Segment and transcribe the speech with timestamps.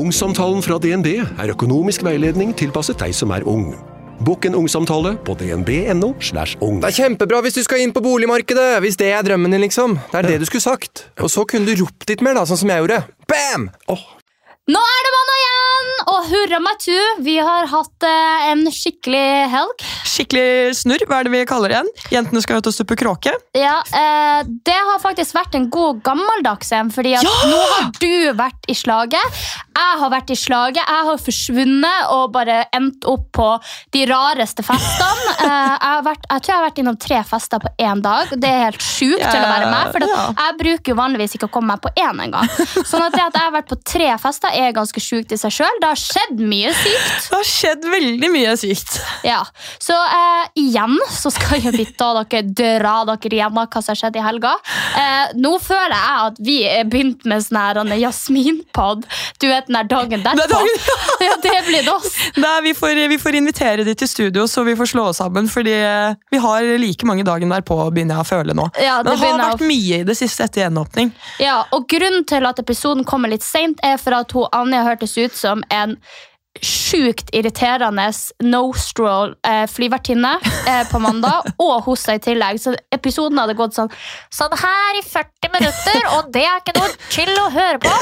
[0.00, 3.74] Ungsamtalen fra DNB er økonomisk veiledning tilpasset deg som er ung.
[4.24, 6.14] Bokk en ungsamtale på dnb.no.
[6.24, 6.78] slash ung.
[6.80, 9.98] Det er kjempebra hvis du skal inn på boligmarkedet, hvis det er drømmen din, liksom.
[10.12, 11.04] Det er det du skulle sagt.
[11.20, 13.02] Og så kunne du ropt litt mer, da, sånn som jeg gjorde.
[13.28, 13.68] Bam!
[14.70, 19.24] Nå er det mandag igjen, og hurra meg tu, vi har hatt eh, en skikkelig
[19.50, 19.84] helg.
[20.06, 21.90] Skikkelig snurr, hva er det vi kaller det igjen?
[22.14, 23.32] Jentene skal ut og stupe kråke.
[23.56, 28.12] Ja, eh, Det har faktisk vært en god gammeldags en, fordi at nå har du
[28.38, 29.40] vært i slaget.
[29.80, 33.48] Jeg har vært i slaget, jeg har forsvunnet og bare endt opp på
[33.94, 35.36] de rareste festene.
[35.40, 38.32] Eh, jeg, har vært, jeg tror jeg har vært innom tre fester på én dag.
[38.36, 41.52] Det er helt sjukt til å være meg, for jeg bruker jo vanligvis ikke å
[41.54, 42.50] komme meg på én engang.
[42.90, 45.54] Sånn at det at jeg har vært på tre fester, er ganske sjukt i seg
[45.54, 45.80] sjøl.
[45.80, 47.30] Det har skjedd mye sykt.
[47.30, 48.98] Det har skjedd veldig mye sykt.
[49.26, 49.40] Ja,
[49.80, 54.00] Så eh, igjen så skal jo vi ta dere dra dere gjennom hva som har
[54.02, 54.52] skjedd i helga.
[54.98, 59.06] Eh, nå føler jeg at vi er begynt med sånn her Jasmin-pod.
[59.40, 60.60] Du vet den dagen er derpå.
[61.26, 62.14] ja, det blir det oss.
[62.40, 65.48] Nei, vi får, vi får invitere de til studio, så vi får slå oss sammen.
[65.50, 68.70] Fordi eh, vi har like mange dagen derpå, begynner jeg å føle nå.
[68.80, 71.12] Ja, det det har vært mye i det siste etter gjenåpning.
[71.42, 75.16] Ja, og Grunnen til at episoden kommer litt seint, er for at hun Anja hørtes
[75.18, 75.96] ut som en
[76.58, 78.08] sjukt irriterende
[78.42, 80.32] no-stroll-flyvertinne
[80.66, 82.58] eh, på mandag, og hos deg i tillegg.
[82.60, 83.90] Så episoden hadde gått sånn
[84.34, 87.94] sånn her i 40 minutter, og det er ikke noe chill å høre på.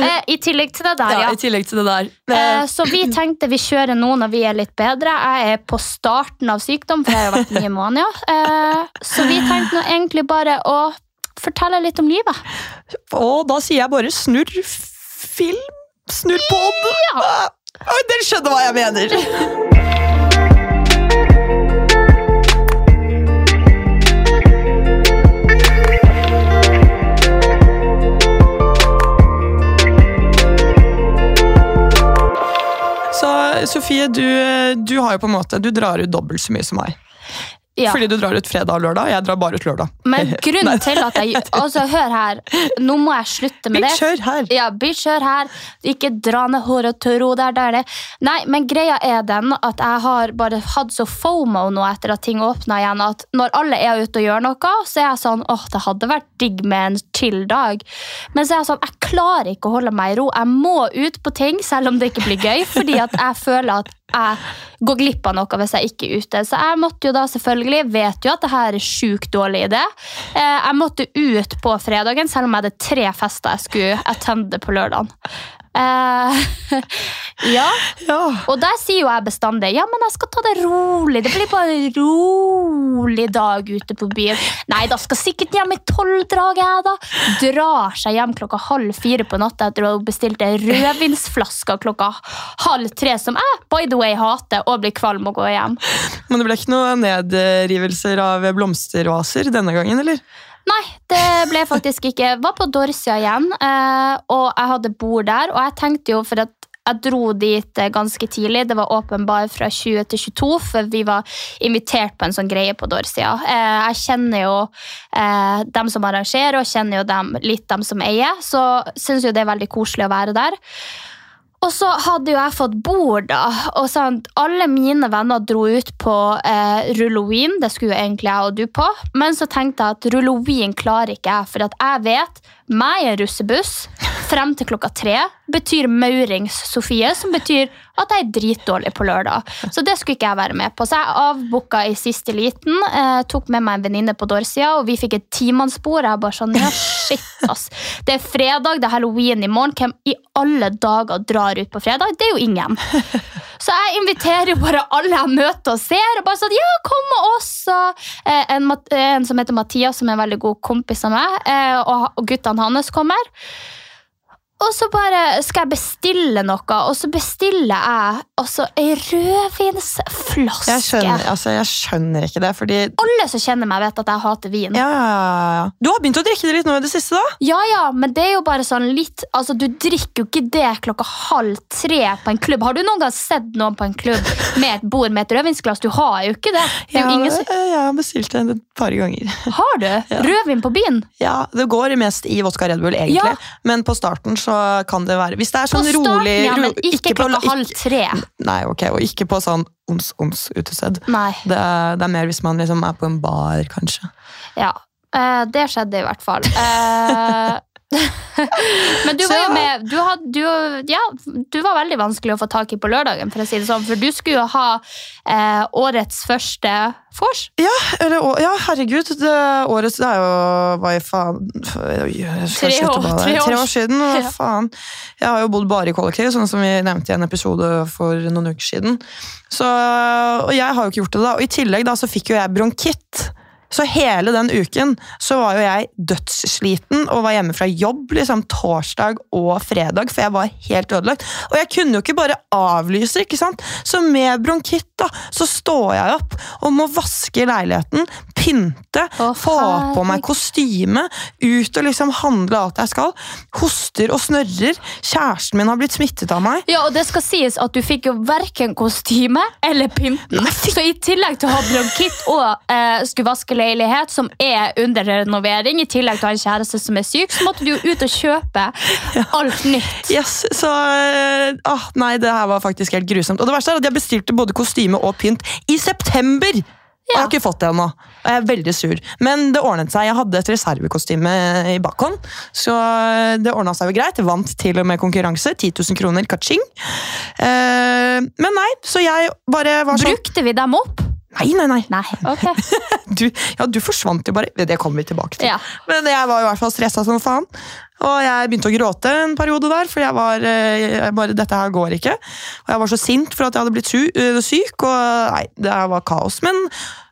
[0.00, 1.34] Eh, I tillegg til det der, Ja, ja.
[1.36, 2.08] Til det der.
[2.32, 5.12] Eh, så vi tenkte vi kjører nå når vi er litt bedre.
[5.12, 8.08] Jeg er på starten av sykdom, for jeg har vært mye mania.
[8.30, 10.78] Eh, så vi tenkte nå egentlig bare å
[11.40, 12.36] fortelle litt om livet.
[13.16, 15.76] Og da sier jeg bare snurr film,
[16.10, 17.50] snurr pod.
[17.78, 19.68] Oi, Dere skjønner hva jeg mener.
[33.70, 34.24] Sofie, du,
[34.74, 36.96] du har jo på en måte, du drar ut dobbelt så mye som meg.
[37.80, 37.94] Ja.
[37.94, 39.92] Fordi du drar ut fredag og lørdag, jeg drar bare ut lørdag.
[40.12, 42.40] Men grunnen til at jeg Altså, hør her.
[42.82, 43.92] Nå må jeg slutte med det.
[43.98, 44.50] Kjør her.
[44.52, 45.50] Ja, bitch, hør her.
[45.86, 47.82] Ikke dra ned håret og tørro der, der det.
[48.26, 52.24] Nei, men greia er den at jeg har bare hatt så fomo nå etter at
[52.26, 55.44] ting åpna igjen, at når alle er ute og gjør noe, så er jeg sånn
[55.50, 57.84] åh, det hadde vært digg med en chill dag.
[58.34, 60.28] Men så er jeg sånn, jeg klarer ikke å holde meg i ro.
[60.34, 63.80] Jeg må ut på ting, selv om det ikke blir gøy, fordi at jeg føler
[63.80, 66.42] at jeg går glipp av noe hvis jeg ikke er ute.
[66.48, 69.82] Så jeg måtte jo da selvfølgelig, vet jo at det her er sjukt dårlig idé.
[70.34, 74.60] Eh, Jeg måtte ut på fredagen, selv om jeg hadde tre fester jeg skulle attende
[74.62, 75.10] på lørdagen.
[75.70, 76.38] Eh,
[77.54, 77.68] ja,
[78.08, 78.16] Ja.
[78.50, 81.22] og der sier jo jeg bestandig ja, men jeg skal ta det rolig.
[81.22, 84.40] Det blir bare en rolig dag ute på byen.
[84.72, 86.96] Nei, da skal sikkert hjem i tolvdraget, jeg, da.
[87.44, 92.10] Drar seg hjem klokka halv fire på natta etter å ha bestilt en rødvinsflaske klokka
[92.66, 95.78] halv tre, som jeg by the way hater, og blir kvalm og går hjem.
[96.28, 100.18] Men det ble ikke noe nedrivelser av blomstervaser denne gangen, eller?
[100.68, 102.32] Nei, det ble faktisk ikke.
[102.34, 105.52] Jeg var på Dorsia igjen, eh, og jeg hadde bord der.
[105.54, 106.52] Og jeg tenkte jo, for at
[106.90, 110.90] jeg dro dit eh, ganske tidlig, det var åpen bar fra 20 til 22, for
[110.92, 113.34] vi var invitert på en sånn greie på Dorsia.
[113.44, 114.56] Eh, Jeg kjenner jo
[115.70, 119.42] dem som arrangerer, og kjenner jo dem, litt dem som eier, så syns jo det
[119.42, 120.56] er veldig koselig å være der.
[121.60, 123.42] Og så hadde jo jeg fått bord, da.
[123.76, 127.58] Og sant, alle mine venner dro ut på eh, rulloween.
[127.60, 128.86] Det skulle jo egentlig jeg og du på.
[129.20, 132.40] Men så tenkte jeg at rulloween klarer ikke jeg, for jeg vet
[132.70, 133.88] meg i en russebuss
[134.30, 135.16] frem til klokka tre
[135.50, 137.66] betyr maurings Sofie, som betyr
[137.98, 139.48] at jeg er dritdårlig på lørdag.
[139.74, 140.86] Så det skulle ikke jeg være med på.
[140.86, 142.78] Så jeg avbooka i siste liten.
[142.86, 146.06] Eh, tok med meg en venninne på dårsida, og vi fikk et timannsbord.
[146.06, 147.68] Jeg bare sånn, ja, shit, ass.
[148.06, 149.74] Det er fredag, det er halloween i morgen.
[149.76, 152.14] Hvem i alle dager drar ut på fredag?
[152.18, 152.78] Det er jo ingen.
[153.60, 156.20] Så jeg inviterer bare alle jeg møter og ser.
[156.20, 157.50] Og bare sånn, ja, kom med oss!
[157.68, 161.36] Eh, en, eh, en som heter Mathias, som er en veldig god kompis av meg,
[161.44, 163.30] eh, og, og guttene hans kommer.
[164.60, 170.70] Og så bare skal jeg bestille noe, og så bestiller jeg altså ei rødvinsflaske.
[170.74, 174.22] Jeg skjønner, altså, jeg skjønner ikke det, fordi Alle som kjenner meg, vet at jeg
[174.24, 174.76] hater vin.
[174.76, 175.64] ja, ja, ja.
[175.80, 177.36] Du har begynt å drikke det litt nå i det siste, da?
[177.44, 180.68] Ja, ja, men det er jo bare sånn litt Altså, Du drikker jo ikke det
[180.84, 182.62] klokka halv tre på en klubb.
[182.64, 184.30] Har du noen gang sett noen på en klubb
[184.60, 185.80] med et bord med et rødvinsglass?
[185.82, 186.64] Du har jo ikke det.
[186.92, 187.44] det jo Ja, som...
[187.50, 189.30] jeg har bestilt det et par ganger.
[189.58, 189.88] Har du?
[190.28, 191.02] Rødvin på byen?
[191.22, 193.20] Ja, Det går mest i vodka Red Bull, egentlig.
[193.20, 193.34] Ja.
[193.64, 194.49] Men på starten så
[194.90, 197.72] kan det være Hvis det er sånn starten, rolig ja, men Ikke, ikke, på- halv
[197.76, 198.02] tre.
[198.46, 201.00] Nei, ok, og ikke på sånn ons-ons-utested.
[201.10, 201.30] Nei.
[201.44, 201.58] Det,
[202.00, 204.10] det er mer hvis man liksom er på en bar, kanskje.
[204.58, 204.72] Ja,
[205.16, 206.46] eh, det skjedde i hvert fall.
[209.06, 210.40] Men du Så var jo med du, had, du,
[210.88, 211.00] ja,
[211.50, 213.82] du var veldig vanskelig å få tak i på lørdagen, for å si det sånn.
[213.88, 216.74] For du skulle jo ha eh, årets første
[217.18, 217.40] vors.
[218.00, 219.10] Eller, ja, herregud.
[219.18, 219.32] Det,
[219.74, 220.30] årets Det er jo
[220.84, 223.48] Hva i faen Tre år- tre år.
[223.50, 223.98] tre år siden.
[223.98, 224.70] Hva faen.
[225.20, 228.14] Jeg har jo bodd bare i kollektiv, sånn som vi nevnte i en episode for
[228.30, 229.00] noen uker siden.
[229.50, 231.34] Så, og jeg har jo ikke gjort det, da.
[231.36, 233.26] Og i tillegg da, så fikk jo jeg bronkitt.
[233.70, 238.44] Så hele den uken så var jo jeg dødssliten og var hjemme fra jobb liksom
[238.50, 241.26] torsdag og fredag, for jeg var helt ødelagt.
[241.50, 243.62] Og jeg kunne jo ikke bare avlyse, ikke sant?
[243.86, 246.36] Så med bronkitt da, så står jeg opp
[246.66, 248.06] og må vaske leiligheten,
[248.36, 249.56] pynte, oh, få
[249.94, 251.06] på meg kostyme,
[251.40, 253.14] ut og liksom handle alt jeg skal.
[253.60, 254.78] Hoster og snørrer.
[255.00, 256.64] Kjæresten min har blitt smittet av meg.
[256.70, 260.50] Ja, og det skal sies at du fikk jo verken kostyme eller pynten.
[260.60, 265.06] Så i tillegg til å ha bronkitt og eh, skulle vaske leilighet, som er under
[265.06, 267.78] renovering, i tillegg til å ha en kjæreste som er syk, så måtte du jo
[267.84, 268.66] ut og kjøpe
[269.38, 270.10] alt nytt.
[270.12, 273.40] Yes, så eh, ah, Nei, det her var faktisk helt grusomt.
[273.40, 276.62] Og det verste er at jeg bestilte både kostyme og pynt i september!
[277.10, 277.86] Og jeg har ikke fått det ennå.
[278.22, 279.00] Jeg er veldig sur.
[279.26, 280.06] Men det ordnet seg.
[280.06, 281.32] Jeg hadde et reservekostyme
[281.72, 284.20] i bakhånd, så eh, det ordna seg jo greit.
[284.20, 285.56] Jeg vant til og med konkurranse.
[285.56, 286.62] 10 000 kroner, kaching.
[287.42, 291.02] Eh, men nei, så jeg bare var sånn Brukte vi dem opp?
[291.38, 291.84] Nei, nei, nei.
[291.92, 292.54] Nei, Okay.
[293.10, 294.52] Du, ja, du forsvant jo bare.
[294.54, 295.48] Det kommer vi tilbake til.
[295.50, 295.56] Ja.
[295.90, 297.46] Men jeg var i hvert fall stressa som faen.
[298.06, 301.58] Og jeg begynte å gråte en periode der, for jeg var eh, jeg bare, dette
[301.58, 302.14] her går ikke.
[302.64, 305.74] Og jeg var så sint for at jeg hadde blitt øh, syk, og nei, det
[305.92, 306.38] var kaos.
[306.46, 306.62] Men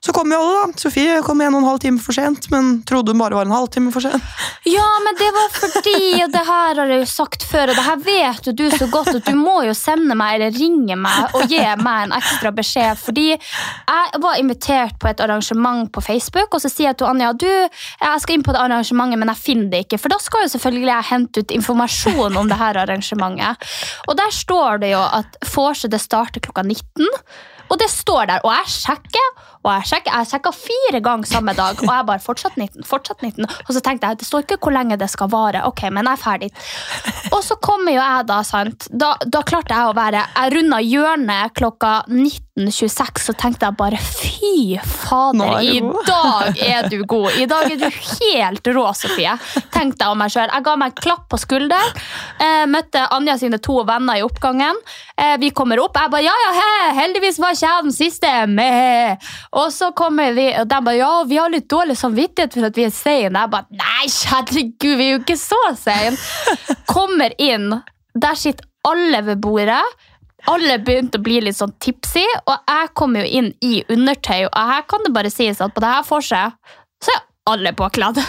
[0.00, 0.81] så kom jo alle, da.
[0.81, 3.55] Sofie kom en og en halv time for sent, men trodde hun bare var en
[3.55, 4.23] halvtime for sent.
[4.69, 7.87] Ja, men det var fordi, og det her har jeg jo sagt før, og det
[7.87, 11.35] her vet jo du så godt, at du må jo sende meg eller ringe meg
[11.37, 13.00] og gi meg en ekstra beskjed.
[13.00, 17.33] Fordi jeg var invitert på et arrangement på Facebook, og så sier jeg til Anja
[17.39, 20.00] du, jeg skal inn på det arrangementet, men jeg finner det ikke.
[20.03, 23.69] For da skal jo selvfølgelig jeg hente ut informasjon om det her arrangementet.
[24.09, 27.09] Og der står det jo at vorset starter klokka 19.
[27.69, 29.27] Og det står der, og jeg sjekker,
[29.65, 33.25] og jeg sjekka, jeg sjekka fire ganger samme dag, og jeg bare fortsatt 19, fortsatt
[33.25, 33.47] 19.
[33.49, 36.19] Og så tenkte jeg, det står ikke hvor lenge det skal vare, ok, men jeg
[36.19, 36.51] er ferdig.
[37.35, 40.79] Og så kommer jo jeg da, sant, da, da klarte jeg å være, jeg runda
[40.85, 47.31] hjørnet klokka 19.26, så tenkte jeg bare, fy fader, er i dag er du god,
[47.43, 49.35] i dag er du helt rå, Sofie,
[49.75, 50.55] tenkte jeg om meg selv.
[50.55, 51.99] Jeg ga meg en klapp på skulderen,
[52.39, 54.79] eh, møtte Anja sine to venner i oppgangen,
[55.19, 56.71] eh, vi kommer opp, jeg bare, ja, ja, he,
[57.03, 59.29] heldigvis var ikke jeg den siste, meh.
[59.56, 62.77] Og så kommer vi, og de bare, ja, vi har litt dårlig samvittighet for at
[62.77, 63.45] vi er sene.
[63.45, 66.19] Jeg bare, nei, herregud, vi er jo ikke så sene.
[66.95, 67.71] Kommer inn,
[68.15, 69.83] der sitter alle ved bordet.
[70.49, 74.47] Alle begynte å bli litt sånn tipsy, og jeg kom jo inn i undertøy.
[74.49, 76.55] Og her kan det bare sies at på det her seg,
[77.05, 77.25] så er
[77.55, 78.23] alle påkledd.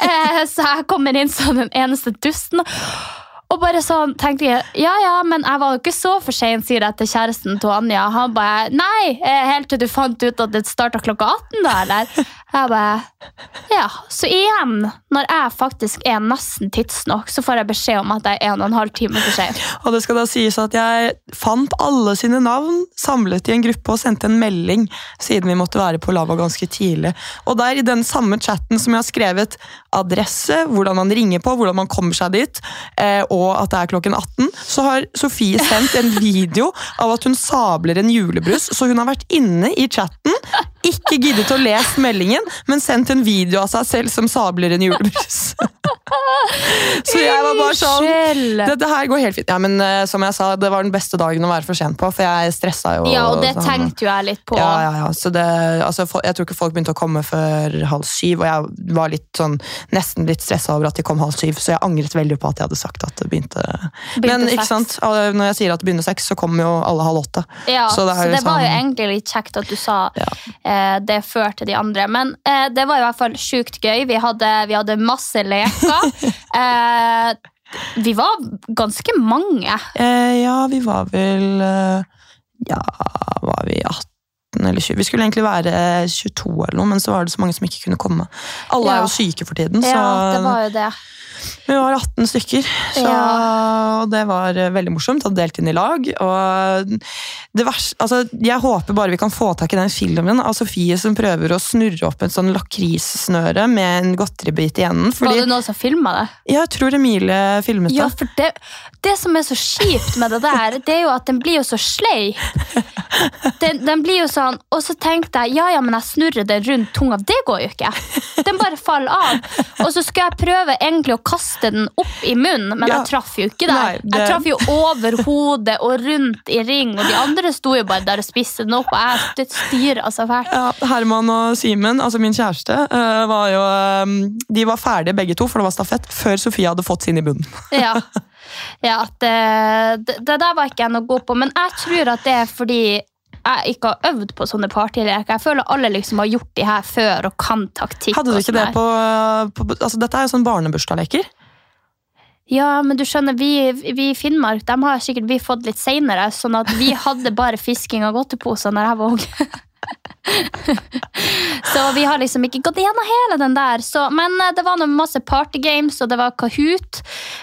[0.00, 2.62] Eh, så jeg kommer inn som den eneste dusten.
[3.50, 6.62] Og bare sånn tenkte jeg, ja ja, men jeg var jo ikke så for sein,
[6.62, 8.04] sier jeg til kjæresten til Anja.
[8.14, 11.74] Han bare, nei, eh, helt til du fant ut at det starta klokka 18 da,
[11.82, 12.28] eller?
[12.50, 12.94] Jeg bare,
[13.70, 13.84] ja.
[14.10, 14.80] Så igjen,
[15.14, 18.64] når jeg faktisk er nesten tidsnok, så får jeg beskjed om at jeg er en
[18.64, 19.60] og en halv time for sein.
[19.84, 23.94] Og det skal da sies at jeg fant alle sine navn samlet i en gruppe
[23.94, 24.88] og sendte en melding,
[25.22, 27.14] siden vi måtte være på lava ganske tidlig.
[27.46, 29.58] Og der i den samme chatten som jeg har skrevet
[29.94, 32.62] adresse, hvordan man ringer på, hvordan man kommer seg dit,
[32.98, 33.22] eh,
[33.54, 36.70] at det er klokken 18, så har Sofie sendt en video
[37.00, 40.36] av at hun sabler en julebrus, så hun har vært inne i chatten,
[40.86, 44.82] ikke giddet å lese meldingen, men sendt en video av seg selv som sabler en
[44.88, 45.40] julebrus.
[47.04, 48.06] så jeg var bare sånn
[48.60, 49.50] dette her går helt fint.
[49.50, 51.98] Ja, men uh, som jeg sa, det var den beste dagen å være for sent
[52.00, 53.06] på, for jeg stressa jo.
[53.12, 53.66] Ja, og det sånn.
[53.66, 54.58] tenkte jo jeg litt på.
[54.58, 55.10] Ja, ja, ja.
[55.16, 55.44] Så det,
[55.86, 59.28] altså, jeg tror ikke folk begynte å komme før halv syv, og jeg var litt
[59.38, 59.58] sånn,
[59.94, 62.60] nesten litt stressa over at de kom halv syv, så jeg angret veldig på at
[62.62, 63.64] jeg hadde sagt at det begynte,
[64.16, 67.06] Begynte Men ikke sant, når jeg sier at det begynner seks, så kommer jo alle
[67.06, 67.44] halv åtte.
[67.70, 69.98] Ja, Så så det det, er var jo sånn- egentlig litt kjekt at du sa
[70.16, 70.28] Ja.
[70.70, 72.06] Eh, det før til de andre.
[72.08, 74.04] Men eh, det var i hvert fall sjukt gøy.
[74.10, 76.10] Vi hadde, vi hadde masse leker.
[76.60, 77.32] eh,
[78.02, 78.40] Vi var
[78.74, 79.76] ganske mange.
[79.94, 81.62] Eh, ja, vi var vel
[82.66, 82.80] Ja,
[83.40, 84.09] var vi 18
[84.66, 84.96] eller 20?
[84.96, 87.84] Vi skulle egentlig være 22 eller noe, men så var det så mange som ikke
[87.86, 88.28] kunne komme.
[88.70, 88.96] Alle Ja.
[88.98, 90.90] er jo syke for tiden, så Ja, det var jo det.
[91.66, 92.62] vi var 18 stykker.
[92.94, 94.04] Så Ja.
[94.10, 95.22] det var eh, veldig morsomt.
[95.22, 96.04] Hadde delt inn i lag.
[96.20, 96.86] Og
[97.56, 100.98] det verste, altså, jeg håper bare vi kan få tak i den filmen av Sofie
[100.98, 105.12] som prøver å snurre opp en sånn lakrissnøre med en godteribit i enden.
[105.18, 106.28] Var det noen som filma det?
[106.54, 108.18] jeg tror Emilie filmet Ja, det.
[108.18, 108.52] for det,
[109.02, 111.62] det som er så kjipt med det der, det er jo at den blir jo
[111.64, 112.36] så sleip.
[113.60, 116.62] Den, den blir jo sånn, Og så tenkte jeg ja, ja, men jeg snurrer den
[116.66, 117.16] rundt tunga.
[117.16, 117.90] Det går jo ikke.
[118.46, 119.40] Den bare faller av.
[119.84, 122.98] Og så skulle jeg prøve egentlig å kaste den opp i munnen, men Ja.
[123.00, 123.74] jeg traff jo ikke der.
[123.74, 127.74] Nei, det- Jeg traff jo over hodet og rundt i ring, og de andre sto
[127.76, 130.52] jo bare der og spiste den opp, og jeg styrer så fælt.
[130.52, 135.34] Ja, Herman og Simen, altså min kjæreste, eh, var jo eh, De var ferdige begge
[135.36, 137.46] to, for det var stafett, før Sofie hadde fått sin i bunnen.
[137.72, 137.94] Ja,
[138.82, 141.36] ja det, det, det der var ikke jeg noe god på.
[141.38, 142.80] Men jeg tror at det er fordi
[143.40, 145.32] jeg ikke har øvd på sånne partyleker.
[145.32, 148.16] Jeg føler alle liksom har gjort de her før og kan taktikk.
[148.18, 148.86] Hadde du ikke sånn det på,
[149.56, 151.30] på altså Dette er jo sånn barnebursdagsleker.
[152.50, 156.26] Ja, men du skjønner, vi, vi i Finnmark de har sikkert vi fått litt seinere,
[156.34, 159.26] sånn at vi hadde bare fisking av godteposer når jeg var ung.
[161.74, 163.82] så vi har liksom ikke gått gjennom hele den der.
[163.84, 167.00] Så, men eh, det var noe masse partygames, og det var Kahoot.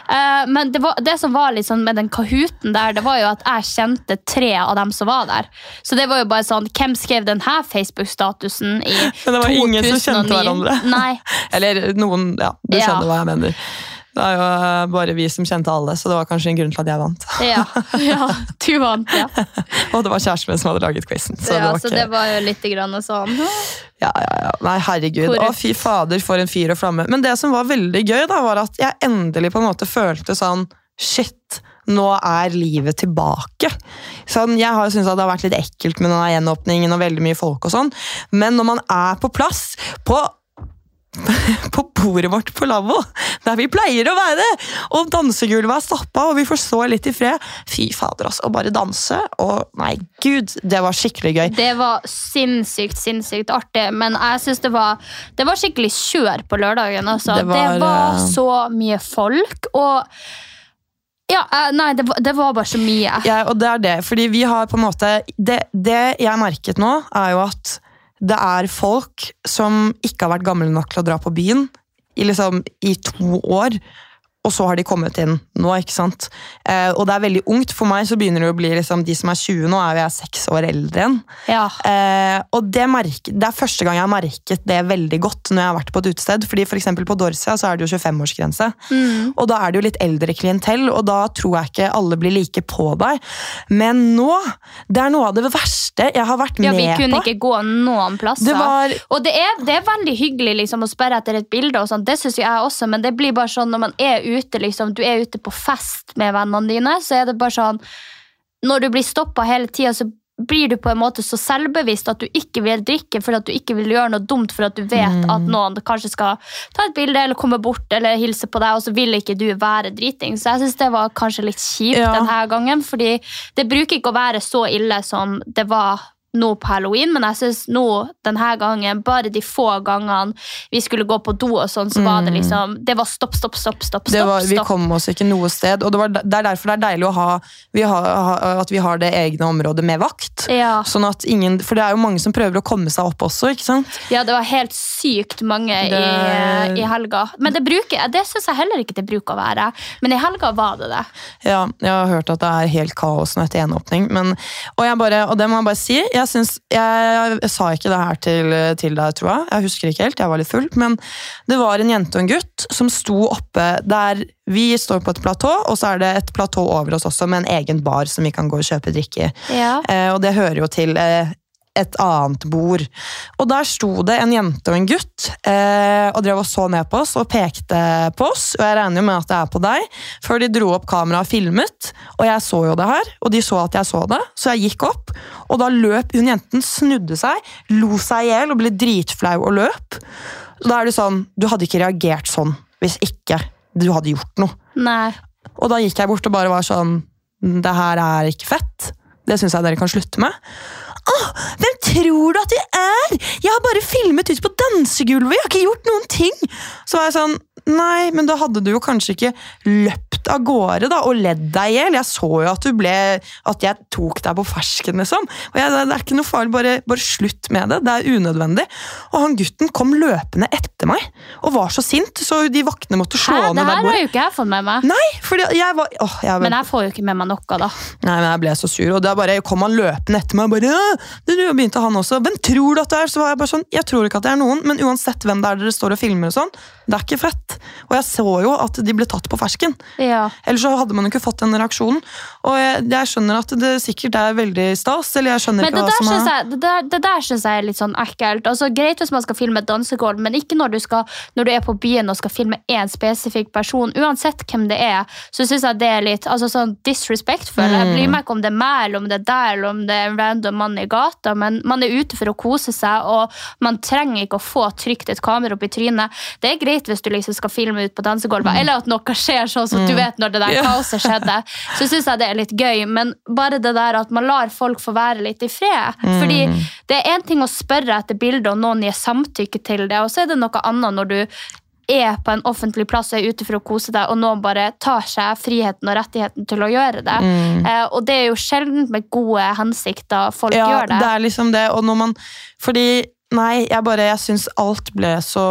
[0.07, 3.31] Uh, men det, var, det som var sånn med den Kahooten der, det var jo
[3.33, 5.49] at jeg kjente tre av dem som var der.
[5.81, 9.11] Så det var jo bare sånn, hvem skrev denne Facebook-statusen i 2009?
[9.25, 10.79] Men det var ingen som kjente hverandre.
[10.87, 11.13] Nei.
[11.57, 12.85] Eller noen Ja, du Ja.
[12.85, 13.61] skjønner hva jeg mener.
[14.17, 16.71] Det er jo eh, bare vi som kjente alle, så det var kanskje en grunn
[16.73, 17.27] til at jeg vant.
[17.45, 17.63] Ja,
[18.01, 18.29] ja
[18.65, 19.27] du vant, ja.
[19.93, 21.37] Og det var kjæresten min som hadde laget quizen.
[21.37, 21.99] Så ja, det var så ikke...
[21.99, 23.35] det var jo litt grann sånn
[24.01, 24.51] Ja, ja, ja.
[24.65, 25.29] Nei, herregud.
[25.29, 25.53] Korrekt.
[25.53, 27.05] Å, fy fader, for en fyr og flamme.
[27.11, 30.37] Men det som var veldig gøy, da, var at jeg endelig på en måte følte
[30.37, 30.65] sånn
[30.97, 31.59] Shit,
[31.93, 33.69] nå er livet tilbake.
[34.25, 37.23] Sånn, jeg har syntes at det har vært litt ekkelt med denne gjenåpningen og veldig
[37.23, 37.93] mye folk og sånn,
[38.33, 39.69] men når man er på plass
[40.07, 40.17] på
[41.75, 42.97] på bordet vårt på lavvo,
[43.45, 44.45] der vi pleier å være,
[44.97, 47.43] og dansegulvet er stappa, og vi får stå litt i fred.
[47.69, 48.47] Fy fader, altså.
[48.47, 49.19] Å bare danse.
[49.43, 49.93] Og nei,
[50.23, 51.45] gud, det var skikkelig gøy.
[51.57, 54.97] Det var sinnssykt, sinnssykt artig, men jeg synes det var
[55.37, 57.07] Det var skikkelig kjør på lørdagen.
[57.07, 57.37] Altså.
[57.37, 60.03] Det Det var, var, eh, så mye folk, og
[61.27, 63.17] Ja, eh, nei, det var, det var bare så mye.
[63.27, 63.97] Ja, og det er det.
[64.07, 67.79] Fordi vi har på en måte Det, det jeg merket nå, er jo at
[68.19, 71.67] det er folk som ikke har vært gamle nok til å dra på byen
[72.17, 73.77] i, liksom, i to år.
[74.47, 76.29] Og så har de kommet inn nå, ikke sant.
[76.67, 77.73] Eh, og det er veldig ungt.
[77.75, 80.03] For meg så begynner det å bli liksom, de som er 20 nå, er jo
[80.05, 81.17] jeg seks år eldre enn.
[81.51, 81.65] Ja.
[81.87, 85.61] Eh, og det, merk, det er første gang jeg har merket det veldig godt når
[85.61, 86.47] jeg har vært på et utested.
[86.47, 88.69] fordi for eksempel På Dorsia så er det jo 25-årsgrense.
[88.91, 89.33] Mm.
[89.35, 92.35] Og da er det jo litt eldre klientell, og da tror jeg ikke alle blir
[92.35, 93.19] like på deg.
[93.69, 94.31] Men nå
[94.87, 96.77] Det er noe av det verste jeg har vært med på.
[96.77, 97.25] Ja, vi kunne på.
[97.25, 98.47] ikke gå noen plasser.
[98.47, 101.81] Det var Og det er, det er veldig hyggelig liksom, å spørre etter et bilde,
[101.81, 102.05] og sånt.
[102.07, 105.03] det synes jeg også, men det blir bare sånn når man er ute, liksom, du
[105.03, 107.79] er ute på fest med vennene dine, så er det bare sånn
[108.65, 110.07] Når du blir stoppa hele tida, så
[110.47, 113.51] blir du på en måte så selvbevisst at du ikke vil drikke for at du
[113.53, 115.29] ikke vil gjøre noe dumt for at du vet Mm.
[115.29, 116.37] at noen kanskje skal
[116.73, 119.47] ta et bilde eller komme bort eller hilse på deg, og så vil ikke du
[119.55, 120.37] være driting.
[120.37, 122.13] Så jeg syns det var kanskje litt kjipt Ja.
[122.13, 123.19] denne gangen, fordi
[123.55, 126.01] det bruker ikke å være så ille som det var
[126.33, 127.83] nå på halloween, men jeg synes nå
[128.25, 130.33] denne gangen, bare de få gangene
[130.71, 133.55] vi skulle gå på do og sånn, så var det liksom Det var stopp, stopp,
[133.55, 134.07] stopp, stopp.
[134.07, 134.13] Mm.
[134.13, 136.75] stopp, var, vi kom oss ikke noe sted, og det, var, det er derfor det
[136.77, 137.27] er deilig å ha,
[137.73, 140.47] vi har, ha, at vi har det egne området med vakt.
[140.51, 140.83] Ja.
[140.85, 143.53] Sånn at ingen, For det er jo mange som prøver å komme seg opp også,
[143.55, 143.99] ikke sant?
[144.13, 146.03] ja, det var helt sykt mange Det-
[146.77, 147.29] i, i helga.
[147.39, 149.71] Men det, bruker, det syns jeg heller ikke det bruker å være.
[150.01, 151.03] Men i helga var det det.
[151.49, 154.07] Ja, jeg har hørt at det er helt kaos nå etter gjenåpning.
[154.13, 154.35] Men,
[154.75, 155.99] og, jeg bare, og det må jeg bare si.
[156.17, 159.47] Jeg, syns, jeg, jeg sa ikke det her til, til deg, tror jeg.
[159.51, 160.67] Jeg husker ikke helt, jeg var litt full.
[160.79, 160.97] Men
[161.49, 165.21] det var en jente og en gutt som sto oppe der vi står på et
[165.23, 168.23] platå, og så er det et platå over oss også med en egen bar som
[168.27, 169.33] vi kan gå og kjøpe drikke i.
[169.57, 169.73] Ja.
[169.83, 171.33] Eh, og det hører jo til eh,
[171.77, 172.83] et annet bord.
[173.37, 176.89] Og der sto det en jente og en gutt eh, og drev og så ned
[176.89, 177.79] på oss og pekte
[178.17, 178.49] på oss.
[178.57, 181.27] Og jeg regner jo med at det er på deg, før de dro opp kameraet
[181.27, 181.91] og filmet.
[182.17, 184.71] Og jeg så jo det her, og de så at jeg så det, så jeg
[184.71, 185.13] gikk opp.
[185.47, 189.57] Og da løp hun jenten, snudde seg, lo seg i hjel og ble dritflau og
[189.59, 189.99] løp.
[190.63, 193.39] Og da er det sånn, du hadde ikke reagert sånn hvis ikke
[193.77, 194.53] du hadde gjort noe.
[194.77, 195.11] Nei.
[195.57, 196.99] Og da gikk jeg bort og bare var sånn
[197.41, 198.91] Det her er ikke fett.
[199.27, 200.33] Det syns jeg dere kan slutte med.
[201.07, 201.27] Åh,
[201.61, 203.17] hvem tror du at du er?!
[203.43, 205.35] Jeg har bare filmet ut på dansegulvet!
[205.37, 206.41] Jeg har ikke gjort noen ting!
[206.85, 207.37] Så var jeg sånn
[207.67, 209.33] Nei, men da hadde du jo kanskje ikke
[209.67, 211.97] løpt løpt av gårde da, og ledd deg i hjel.
[211.97, 212.93] Jeg så jo at du ble
[213.47, 215.25] At jeg tok deg på fersken, liksom.
[215.53, 217.81] Og jeg, det er ikke noe farlig, bare, bare slutt med det.
[217.85, 218.65] Det er unødvendig.
[219.13, 221.03] Og han gutten kom løpende etter meg
[221.43, 224.07] og var så sint, så de vaktene måtte slå Hæ, det ned her har jo
[224.07, 224.87] ikke jeg fått med meg.
[224.87, 227.69] Nei, fordi jeg var åh, jeg, Men jeg får jo ikke med meg noe, da.
[228.05, 230.49] Nei, men jeg ble så sur, og da bare kom han løpende etter meg.
[230.49, 230.97] og bare, ja,
[231.27, 232.21] det er du», og begynte han også.
[232.25, 233.11] Hvem tror du at det er?
[233.11, 235.43] Så var jeg bare sånn, jeg tror ikke at det er noen, men uansett hvem
[235.43, 236.53] det er dere står og filmer og sånn,
[236.87, 237.57] det er ikke fett.
[237.89, 239.75] Og jeg så jo at de ble tatt på fersken.
[240.01, 240.16] Ja.
[240.47, 242.01] Ellers så hadde man jo ikke fått den reaksjonen.
[242.47, 245.85] Og jeg, jeg skjønner at det sikkert er veldig stas, eller jeg skjønner Men ikke
[245.87, 246.29] hva som er...
[246.31, 248.49] jeg, det, der, det der synes jeg er litt sånn ekkelt.
[248.49, 251.53] Altså, greit hvis man skal filme et dansegulv, men ikke når du, skal, når du
[251.55, 253.93] er på byen og skal filme én spesifikk person.
[253.97, 257.65] Uansett hvem det er, så syns jeg det er litt altså, sånn disrespectful.
[257.67, 259.83] Jeg bryr meg ikke om det er meg, eller om det er deg, eller om
[259.89, 263.07] det er en random mann i gata, men man er ute for å kose seg,
[263.07, 263.33] og
[263.63, 266.13] man trenger ikke å få trykt et kamera opp i trynet.
[266.43, 269.49] Det er greit hvis du liksom skal filme ut på dansegulvet, eller at noe skjer
[269.51, 271.37] sånn som du vet når det der kaoset skjedde.
[271.79, 274.81] Så syns jeg det er litt gøy, men bare det der at man lar folk
[274.83, 276.01] få være litt i fred.
[276.01, 276.41] Fordi
[276.87, 280.11] det er én ting å spørre etter bilder, og noen gir samtykke til det, og
[280.13, 281.19] så er det noe annet når du
[281.87, 284.69] er på en offentlig plass og er ute for å kose deg, og noen bare
[284.83, 287.17] tar seg friheten og rettigheten til å gjøre det.
[287.63, 290.97] Eh, og det er jo sjelden med gode hensikter folk ja, gjør det.
[290.97, 292.15] Ja, det er liksom det, og når man...
[292.63, 292.87] Fordi,
[293.37, 295.47] nei, jeg bare, jeg synes alt ble så,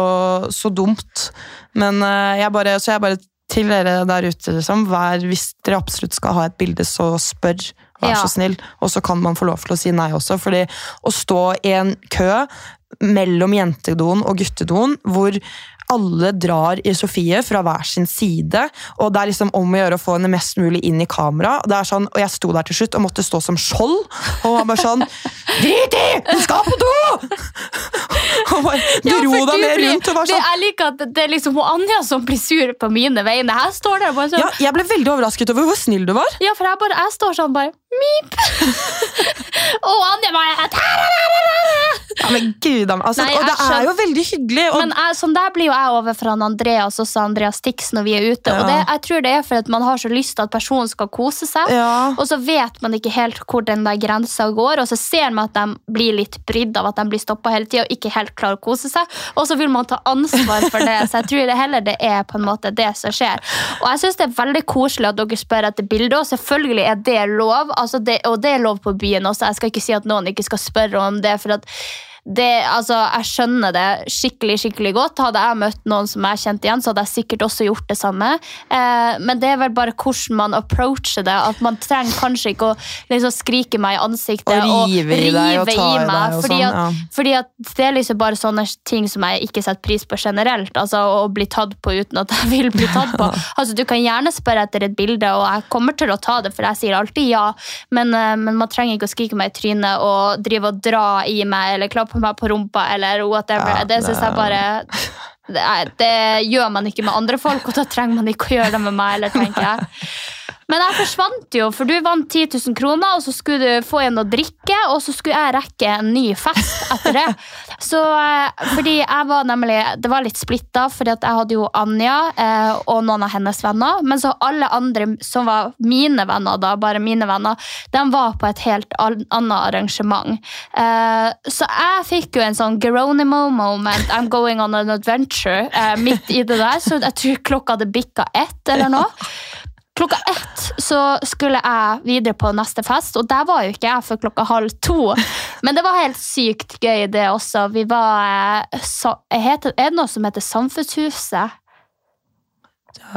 [0.53, 1.29] så dumt.
[1.77, 3.21] Men eh, jeg bare, så jeg bare
[3.57, 7.71] til dere der ute, liksom, vær, hvis dere absolutt skal ha et bilde, så spør.
[7.97, 8.19] Vær Ja.
[8.21, 8.53] så snill.
[8.81, 10.37] Og så kan man få lov til å si nei også.
[10.39, 10.67] fordi
[11.03, 12.45] å stå i en kø
[13.01, 15.33] mellom jentedoen og guttedoen, hvor
[15.93, 18.67] alle drar i Sofie fra hver sin side,
[18.99, 21.57] og det er liksom om å gjøre å få henne mest mulig inn i kamera.
[21.67, 23.97] Det er sånn, og jeg sto der til slutt og måtte stå som skjold,
[24.47, 25.05] og han bare sånn
[25.61, 26.07] Drit i!
[26.27, 26.93] Du skal på do!
[28.53, 31.31] Og bare dro deg du med rundt og var sånn Jeg liker at det er
[31.31, 33.55] liksom Anja som blir sur på mine vegne.
[33.65, 36.37] Jeg står der bare sånn ja, Jeg ble veldig overrasket over hvor snill du var.
[36.43, 38.37] Ja, for jeg, bare, jeg står sånn bare Mip!
[39.89, 40.67] og Anja bare
[42.17, 44.65] Ja, men gud, altså, Nei, Og det skjønner- er jo veldig hyggelig.
[44.73, 48.03] Og, Men jeg, sånn der blir jo jeg over fra Andreas også Andreas Tix når
[48.07, 48.53] vi er ute.
[48.57, 51.07] Og det, jeg tror det er fordi man har så lyst til at personen skal
[51.13, 51.69] kose seg.
[51.69, 52.13] Ja.
[52.17, 55.45] Og så vet man ikke helt hvor den der grensa går, og så ser man
[55.51, 58.33] at de blir litt brydd av at de blir stoppa hele tida og ikke helt
[58.35, 59.05] klarer å kose seg.
[59.37, 60.97] Og så vil man ta ansvar for det.
[61.11, 63.37] Så jeg tror det heller det er på en måte det som skjer.
[63.83, 66.95] Og jeg syns det er veldig koselig at dere spør etter bilder, og selvfølgelig er
[66.95, 67.71] det lov.
[67.77, 69.45] Altså det, og det er lov på byen også.
[69.51, 71.37] Jeg skal ikke si at noen ikke skal spørre om det.
[71.41, 71.65] for at
[72.27, 75.21] det, altså, jeg skjønner det skikkelig skikkelig godt.
[75.23, 77.97] Hadde jeg møtt noen som jeg kjente igjen, så hadde jeg sikkert også gjort det
[77.99, 78.31] samme.
[78.67, 81.35] Eh, men det er vel bare hvordan man approacher det.
[81.47, 82.75] At Man trenger kanskje ikke å
[83.11, 86.35] liksom, skrike meg i ansiktet Og rive i deg og i meg.
[86.35, 87.07] og fordi, sånn, at, ja.
[87.15, 90.73] fordi at det er liksom bare sånne ting som jeg ikke setter pris på generelt.
[90.75, 93.29] Altså Å bli tatt på uten at jeg vil bli tatt på.
[93.57, 96.51] Altså Du kan gjerne spørre etter et bilde, og jeg kommer til å ta det,
[96.55, 97.45] for jeg sier alltid ja.
[97.95, 101.07] Men, eh, men man trenger ikke å skrike meg i trynet og drive og dra
[101.29, 103.81] i meg eller klappe meg på rumpa eller whatever.
[103.81, 104.61] Ja, det syns jeg bare
[105.47, 105.63] det,
[106.01, 108.81] det gjør man ikke med andre folk, og da trenger man ikke å gjøre det
[108.83, 109.17] med meg.
[109.17, 110.56] Eller, tenker jeg.
[110.67, 114.01] Men jeg forsvant jo, for du vant 10 000 kroner, og så skulle du få
[114.03, 117.27] igjen noe drikke, og så skulle jeg rekke en ny fest etter det.
[117.77, 121.67] Så, eh, fordi jeg var nemlig, Det var litt splitta, fordi at jeg hadde jo
[121.77, 124.01] Anja eh, og noen av hennes venner.
[124.01, 128.49] Men så alle andre som var mine venner, da, bare mine venner, de var på
[128.49, 130.41] et helt annet arrangement.
[130.73, 135.93] Eh, så jeg fikk jo en sånn Geronimo moment, I'm going on an adventure, eh,
[136.01, 136.81] midt i det der.
[136.81, 139.05] Så jeg tror klokka hadde bikka ett eller noe.
[139.97, 144.05] Klokka ett så skulle jeg videre på neste fest, og der var jo ikke jeg
[144.05, 145.13] før klokka halv to.
[145.65, 147.67] Men det var helt sykt gøy, det også.
[147.73, 151.57] Vi var eh, så, heter, Er det noe som heter Samfunnshuset?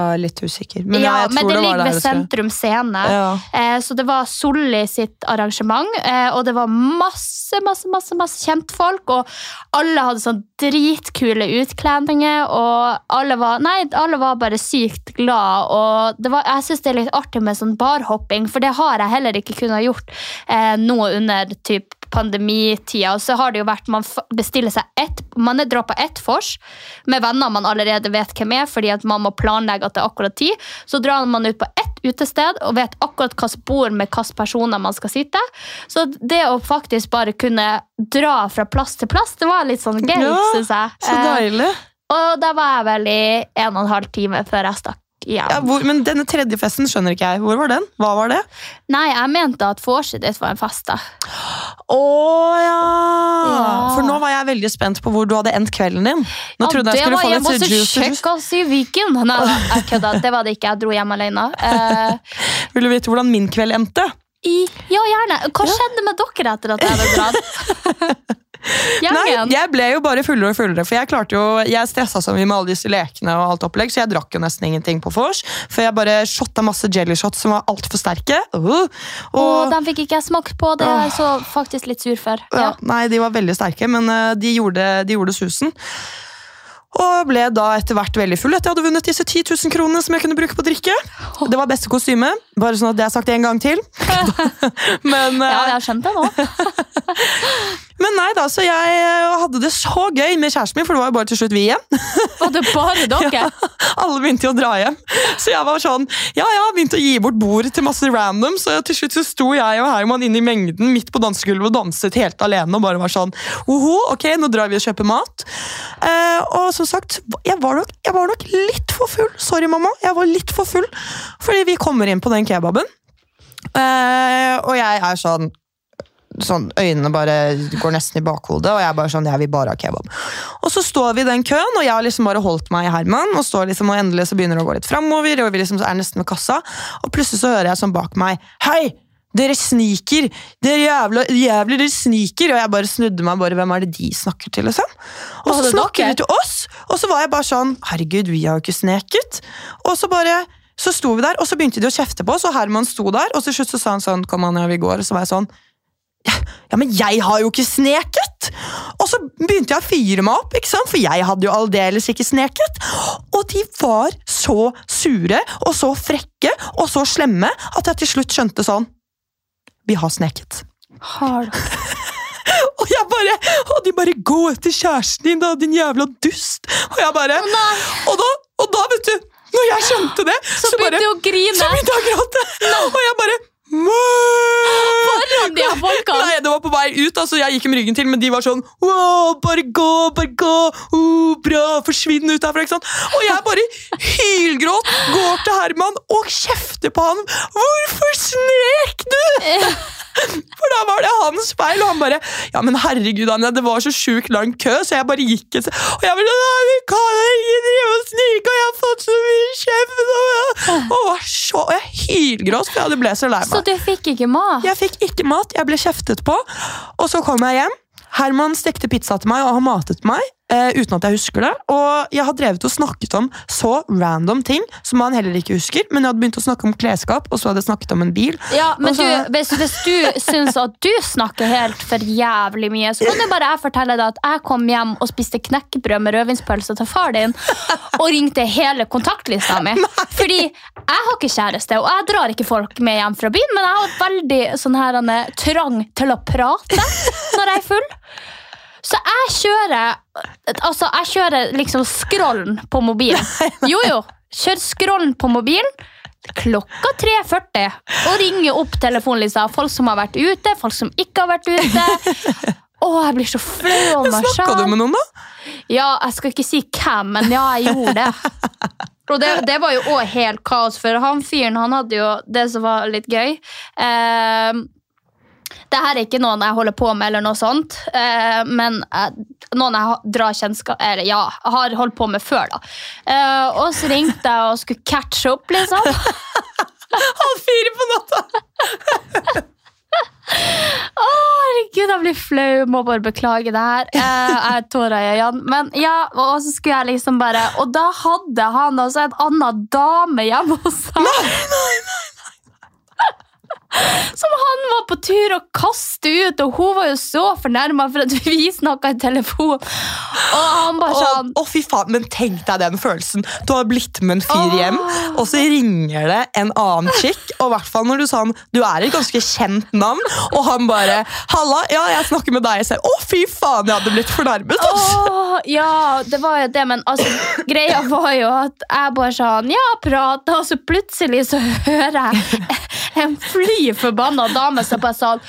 [0.00, 0.84] Er litt usikker.
[0.84, 3.04] Men ja, ja, men det det var ligger ved Sentrum Scene.
[3.10, 3.26] Ja.
[3.52, 8.44] Eh, så det var Solli sitt arrangement, eh, og det var masse masse, masse, masse
[8.44, 9.10] kjentfolk.
[9.10, 9.28] Og
[9.76, 15.70] alle hadde sånn dritkule utkledninger, og alle var, nei, alle var bare sykt glad.
[15.74, 19.02] Og det var, jeg syns det er litt artig med sånn barhopping, for det har
[19.02, 20.14] jeg heller ikke kunnet gjort
[20.46, 23.14] eh, nå under typ pandemitida.
[23.14, 24.04] Og så har det jo vært man
[24.36, 26.58] bestiller seg ett Man er på ett vors
[27.06, 30.08] med venner man allerede vet hvem er, fordi at man må planlegge at det er
[30.10, 30.54] akkurat tid.
[30.86, 34.78] Så drar man ut på ett utested og vet akkurat hvilket bord med hvilke personer
[34.78, 35.40] man skal sitte.
[35.88, 40.00] Så det å faktisk bare kunne dra fra plass til plass, det var litt sånn
[40.00, 40.90] gøy, Ja, syns jeg.
[41.04, 41.70] Så Eh, deilig.
[42.10, 45.48] og da var jeg vel i en og en halv time før jeg stakk hjem.
[45.52, 47.42] Ja, hvor, men denne tredje festen skjønner ikke jeg.
[47.44, 47.84] Hvor var den?
[48.00, 48.38] Hva var det?
[48.92, 50.96] Nei, jeg mente at vorset ditt var en fest, da.
[51.90, 52.00] Å
[52.60, 52.78] ja.
[53.50, 53.66] Ja.
[53.96, 56.24] For nå var jeg veldig spent på hvor du hadde endt kvelden din.
[56.24, 58.06] Nå Ja, trodde jeg skulle var få litt litt hos juice.
[58.06, 58.24] juice.
[58.32, 59.20] oss i Viken.
[59.28, 59.38] Nei,
[59.74, 60.14] jeg kødda.
[60.24, 60.72] Det var det ikke.
[60.74, 61.46] Jeg dro hjem alene.
[61.60, 62.40] Uh,
[62.74, 64.08] Vil du vite hvordan min kveld endte?
[64.40, 65.36] i, ja, gjerne.
[65.52, 68.38] Hva skjedde med dere etter at jeg hadde dratt?
[69.00, 72.34] Nei, jeg ble jo bare fullere og fullere, for jeg klarte jo, jeg stressa så
[72.36, 75.12] mye med alle disse lekene og alt opplegg, så jeg drakk jo nesten ingenting på
[75.14, 75.40] vors,
[75.72, 78.38] for jeg bare shotta masse jelly shots som var altfor sterke.
[78.54, 78.86] Uh,
[79.32, 80.74] Og og, den fikk ikke jeg smakt på.
[80.80, 82.40] Det er jeg så faktisk litt sur for.
[82.52, 82.72] ja, Ja.
[82.82, 85.72] nei, de var veldig sterke, men uh, de gjorde, de gjorde susen.
[87.00, 90.00] Og ble da etter hvert veldig full etter jeg hadde vunnet disse 10 000 kronene
[90.02, 90.94] som jeg kunne bruke på drikke.
[91.46, 93.78] Det var beste kostyme, bare sånn at det er sagt en gang til.
[95.12, 96.24] men, uh, ja, jeg skjønte det nå.
[98.00, 101.02] men nei da, så jeg uh, hadde det så gøy med kjæresten min, for det
[101.02, 101.82] var jo bare til slutt vi igjen.
[102.40, 103.42] Var det bare dere?
[104.00, 104.96] Alle begynte jo å dra hjem.
[105.40, 106.06] Så jeg var sånn,
[106.38, 109.50] ja, ja, begynte å gi bort bord til masse random, så til slutt så sto
[109.56, 113.00] jeg og Herman inne i mengden midt på dansegulvet og danset helt alene og bare
[113.02, 113.34] var sånn,
[113.68, 115.44] oho, ok, nå drar vi og kjøper mat.
[116.00, 119.30] Eh, og som sagt, jeg var, nok, jeg var nok litt for full.
[119.40, 120.88] Sorry, mamma, jeg var litt for full.
[121.44, 122.88] Fordi vi kommer inn på den kebaben,
[123.76, 125.50] eh, og jeg er sånn,
[126.46, 127.34] sånn, øynene bare
[127.80, 130.08] går nesten i bakhodet, og jeg bare sånn, jeg vil bare ha kebab.
[130.62, 132.94] Og så står vi i den køen, og jeg har liksom bare holdt meg i
[132.94, 135.62] Herman, og står liksom, og endelig så begynner det å gå litt fremover, og vi
[135.62, 136.60] liksom er nesten ved kassa,
[137.04, 138.90] og plutselig så hører jeg sånn bak meg, hei,
[139.36, 140.26] dere sniker,
[140.62, 144.08] dere jævla, jævlig, dere sniker, og jeg bare snudde meg, bare, hvem er det de
[144.16, 144.96] snakker til, liksom?
[145.44, 146.54] Og så snakker de til oss,
[146.88, 149.38] og så var jeg bare sånn, herregud, vi har jo ikke sneket.
[149.84, 150.40] Og så bare,
[150.80, 153.06] så sto vi der, og så begynte de å kjefte på oss, og Herman sto
[153.14, 155.14] der, og til slutt så sa han sånn, kom an, ja, vi går, og så
[155.14, 155.50] var jeg sånn,
[156.70, 158.50] ja, men jeg har jo ikke sneket!
[159.00, 160.88] Og så begynte jeg å fyre meg opp, ikke sant?
[160.90, 162.80] for jeg hadde jo aldeles ikke sneket.
[163.36, 168.36] Og de var så sure og så frekke og så slemme at jeg til slutt
[168.36, 168.86] skjønte sånn
[169.88, 170.62] Vi har sneket.
[171.16, 171.58] Har du?
[172.80, 173.34] Og jeg bare,
[173.74, 176.64] og de bare 'gå etter kjæresten din, da, din jævla dust'.
[176.90, 177.36] Og jeg bare,
[178.10, 178.28] og da,
[178.64, 179.14] og da, vet du,
[179.54, 181.54] når jeg skjønte det, Så begynte du å grine.
[181.56, 182.42] så begynte jeg å gråte.
[182.88, 183.36] Og jeg bare!
[183.70, 186.18] Foran de her folkene.
[186.24, 188.44] Nei, det var på vei ut, altså jeg gikk med ryggen til, men de var
[188.44, 190.56] sånn wow, bare gå, bare gå,
[190.96, 192.90] oh, bra, forsvinn ut herfra, ikke sant?
[193.14, 193.66] Og jeg bare
[194.10, 197.24] hylgråt, går til Herman og kjefter på han.
[197.56, 199.22] Hvorfor snek du?
[200.20, 202.18] For da var det hans feil, og han bare
[202.52, 205.70] Ja, men herregud, Anja, det var så sjukt lang kø, så jeg bare gikk et.
[205.70, 209.16] Og jeg bare Nei, vi kan ikke drive og snike, og jeg har fått så
[209.24, 210.02] mye kjeft.
[210.74, 213.54] Og, og, så, og jeg hylgråt, for jeg ble så lei meg.
[213.54, 214.64] Så du fikk ikke mat?
[214.66, 216.36] Jeg fikk ikke mat, jeg ble kjeftet på.
[217.00, 217.78] Og så kom jeg hjem.
[218.18, 220.22] Herman stekte pizza til meg, og han matet meg.
[220.50, 221.50] Eh, uten at jeg husker det.
[221.70, 225.84] Og jeg har drevet og snakket om så random ting som man heller ikke husker.
[225.94, 228.10] Men jeg hadde begynt å snakke om klesskap, og så hadde jeg snakket om en
[228.16, 228.34] bil.
[228.56, 232.90] Ja, men så- du, hvis, hvis du syns at du snakker helt for jævlig mye,
[232.98, 236.14] så kan jo bare jeg fortelle deg at jeg kom hjem og spiste knekkebrød med
[236.18, 237.34] rødvinspølse til far din,
[238.00, 239.76] og ringte hele kontaktlista mi.
[240.18, 243.68] Fordi jeg har ikke kjæreste, og jeg drar ikke folk med hjem fra byen, men
[243.68, 246.82] jeg har veldig sånn her, Anne, trang til å prate
[247.38, 247.88] når jeg er full.
[248.86, 249.98] Så jeg kjører
[250.66, 253.24] Altså, jeg kjører liksom scrollen på mobilen.
[253.70, 254.00] Jo, jo.
[254.34, 255.80] Kjør scrollen på mobilen
[256.36, 257.70] klokka 3.40
[258.10, 259.46] og ringer opp telefonlista.
[259.52, 262.56] Folk som har vært ute, folk som ikke har vært ute.
[262.80, 265.24] Å, jeg blir så flau over meg Snakka du med noen, da?
[265.68, 268.86] Ja, jeg skal ikke si hvem, men ja, jeg gjorde det.
[269.10, 272.46] Og det, det var jo òg helt kaos, for han fyren han hadde jo det
[272.52, 273.34] som var litt gøy.
[273.84, 274.60] Eh,
[275.70, 279.10] det her er ikke noen jeg holder på med, eller noe sånt, eh, men eh,
[279.58, 282.60] noen jeg drar kjennskap Eller ja, har holdt på med før, da.
[283.06, 285.86] Eh, og så ringte jeg og skulle catche opp, liksom.
[287.22, 289.44] Halv fire på natta!
[290.30, 292.66] Å, herregud, jeg blir flau.
[292.70, 293.88] Må bare beklage det her.
[293.90, 295.42] Eh, Jeg har tårer i øynene.
[295.50, 299.64] Men ja, og så skulle jeg liksom bare Og da hadde han altså en annen
[299.74, 301.10] dame hjemme hos seg.
[304.20, 308.04] Som han var på tur å kaste ut, og hun var jo så fornærma for
[308.04, 309.60] at vi snakka i telefon.
[309.60, 313.24] Og han bare sånn å, fy faen, men tenk deg den følelsen.
[313.46, 314.80] Du har blitt med en fyr hjem,
[315.14, 317.20] og så ringer det en annen chick.
[317.38, 320.02] Og i hvert fall når du sa han, du er et ganske kjent navn,
[320.34, 322.60] og han bare 'Halla, ja, jeg snakker med deg'.
[322.60, 324.66] Jeg sier, å, fy faen, jeg hadde blitt fornærmet.
[324.70, 325.00] Altså.
[325.14, 327.08] Åh, ja, det var jo det, men altså,
[327.48, 332.50] greia var jo at jeg bare sånn Ja, prata, og så plutselig så hører jeg
[332.94, 335.20] en fly forbanna dame som bare sånn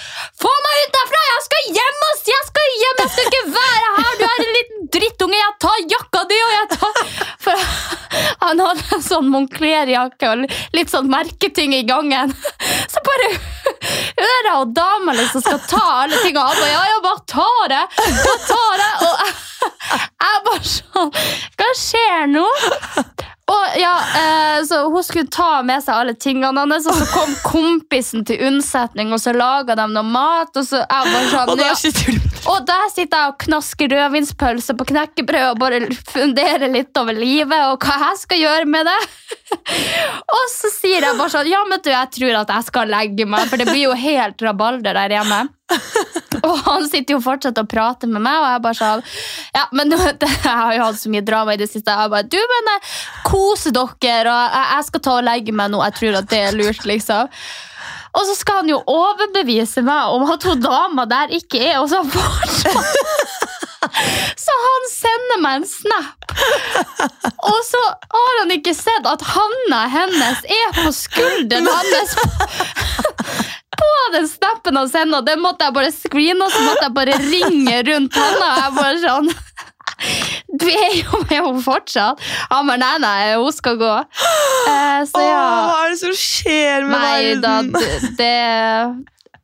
[0.41, 1.21] Få meg ut derfra!
[1.27, 1.99] Jeg skal hjem!
[2.09, 2.23] ass!
[2.31, 3.01] Jeg skal hjem!
[3.01, 4.11] Jeg skal ikke være her!
[4.19, 5.39] Du er en liten drittunge!
[5.41, 7.01] Jeg tar jakka di, og jeg tar
[7.45, 7.65] For
[8.41, 10.45] han hadde en sånn Moncler-jakke og
[10.75, 12.33] litt sånn merketing i gangen.
[12.91, 16.43] Så bare hører jeg dama liksom skal ta alle tingene.
[16.43, 17.83] av, og ja, jeg bare tar det!
[18.25, 18.91] Bare tar det!
[19.07, 19.13] Og
[20.01, 21.11] jeg bare sånn
[21.61, 22.47] Hva skjer nå?
[23.51, 27.33] Og ja, eh, så Hun skulle ta med seg alle tingene hans, og så kom
[27.43, 30.53] kompisen til unnsetning, og så laga de noe mat.
[30.55, 33.91] Og så jeg bare sånn, Og der sitter du Og der sitter jeg og knasker
[33.91, 38.89] rødvinspølse på knekkebrød og bare funderer litt over livet og hva jeg skal gjøre med
[38.89, 38.99] det.
[40.37, 43.29] og så sier jeg bare sånn Ja, men du, jeg tror at jeg skal legge
[43.29, 45.45] meg, for det blir jo helt rabalder der hjemme.
[46.47, 49.03] Og han sitter jo fortsatt og prater med meg, og jeg bare sånn
[49.57, 51.93] Ja, men du det, Jeg har jo hatt så mye drama i det siste.
[51.93, 52.93] Jeg bare Du, men eh,
[53.27, 55.83] kose dere, og jeg, jeg skal ta og legge meg nå.
[55.87, 57.29] Jeg tror at det er lurt, liksom.
[58.11, 61.95] Og så skal han jo overbevise meg om at hun dama der ikke er hos
[61.95, 63.47] han fortsatt.
[64.39, 66.33] Så han sender meg en snap,
[67.43, 67.81] og så
[68.13, 72.13] har han ikke sett at handa hennes er på skulderen hans.
[73.81, 77.17] På den snappen han og den måtte jeg bare screene, og så måtte jeg bare
[77.23, 78.49] ringe rundt handa.
[78.61, 79.31] Jeg bare sånn
[80.61, 82.21] Du er jo med henne fortsatt.
[82.49, 83.91] Han bare nei, nei, hun skal gå.
[84.01, 85.29] Eh, så Åh,
[85.69, 88.31] hva er det som skjer med Nei da, det, det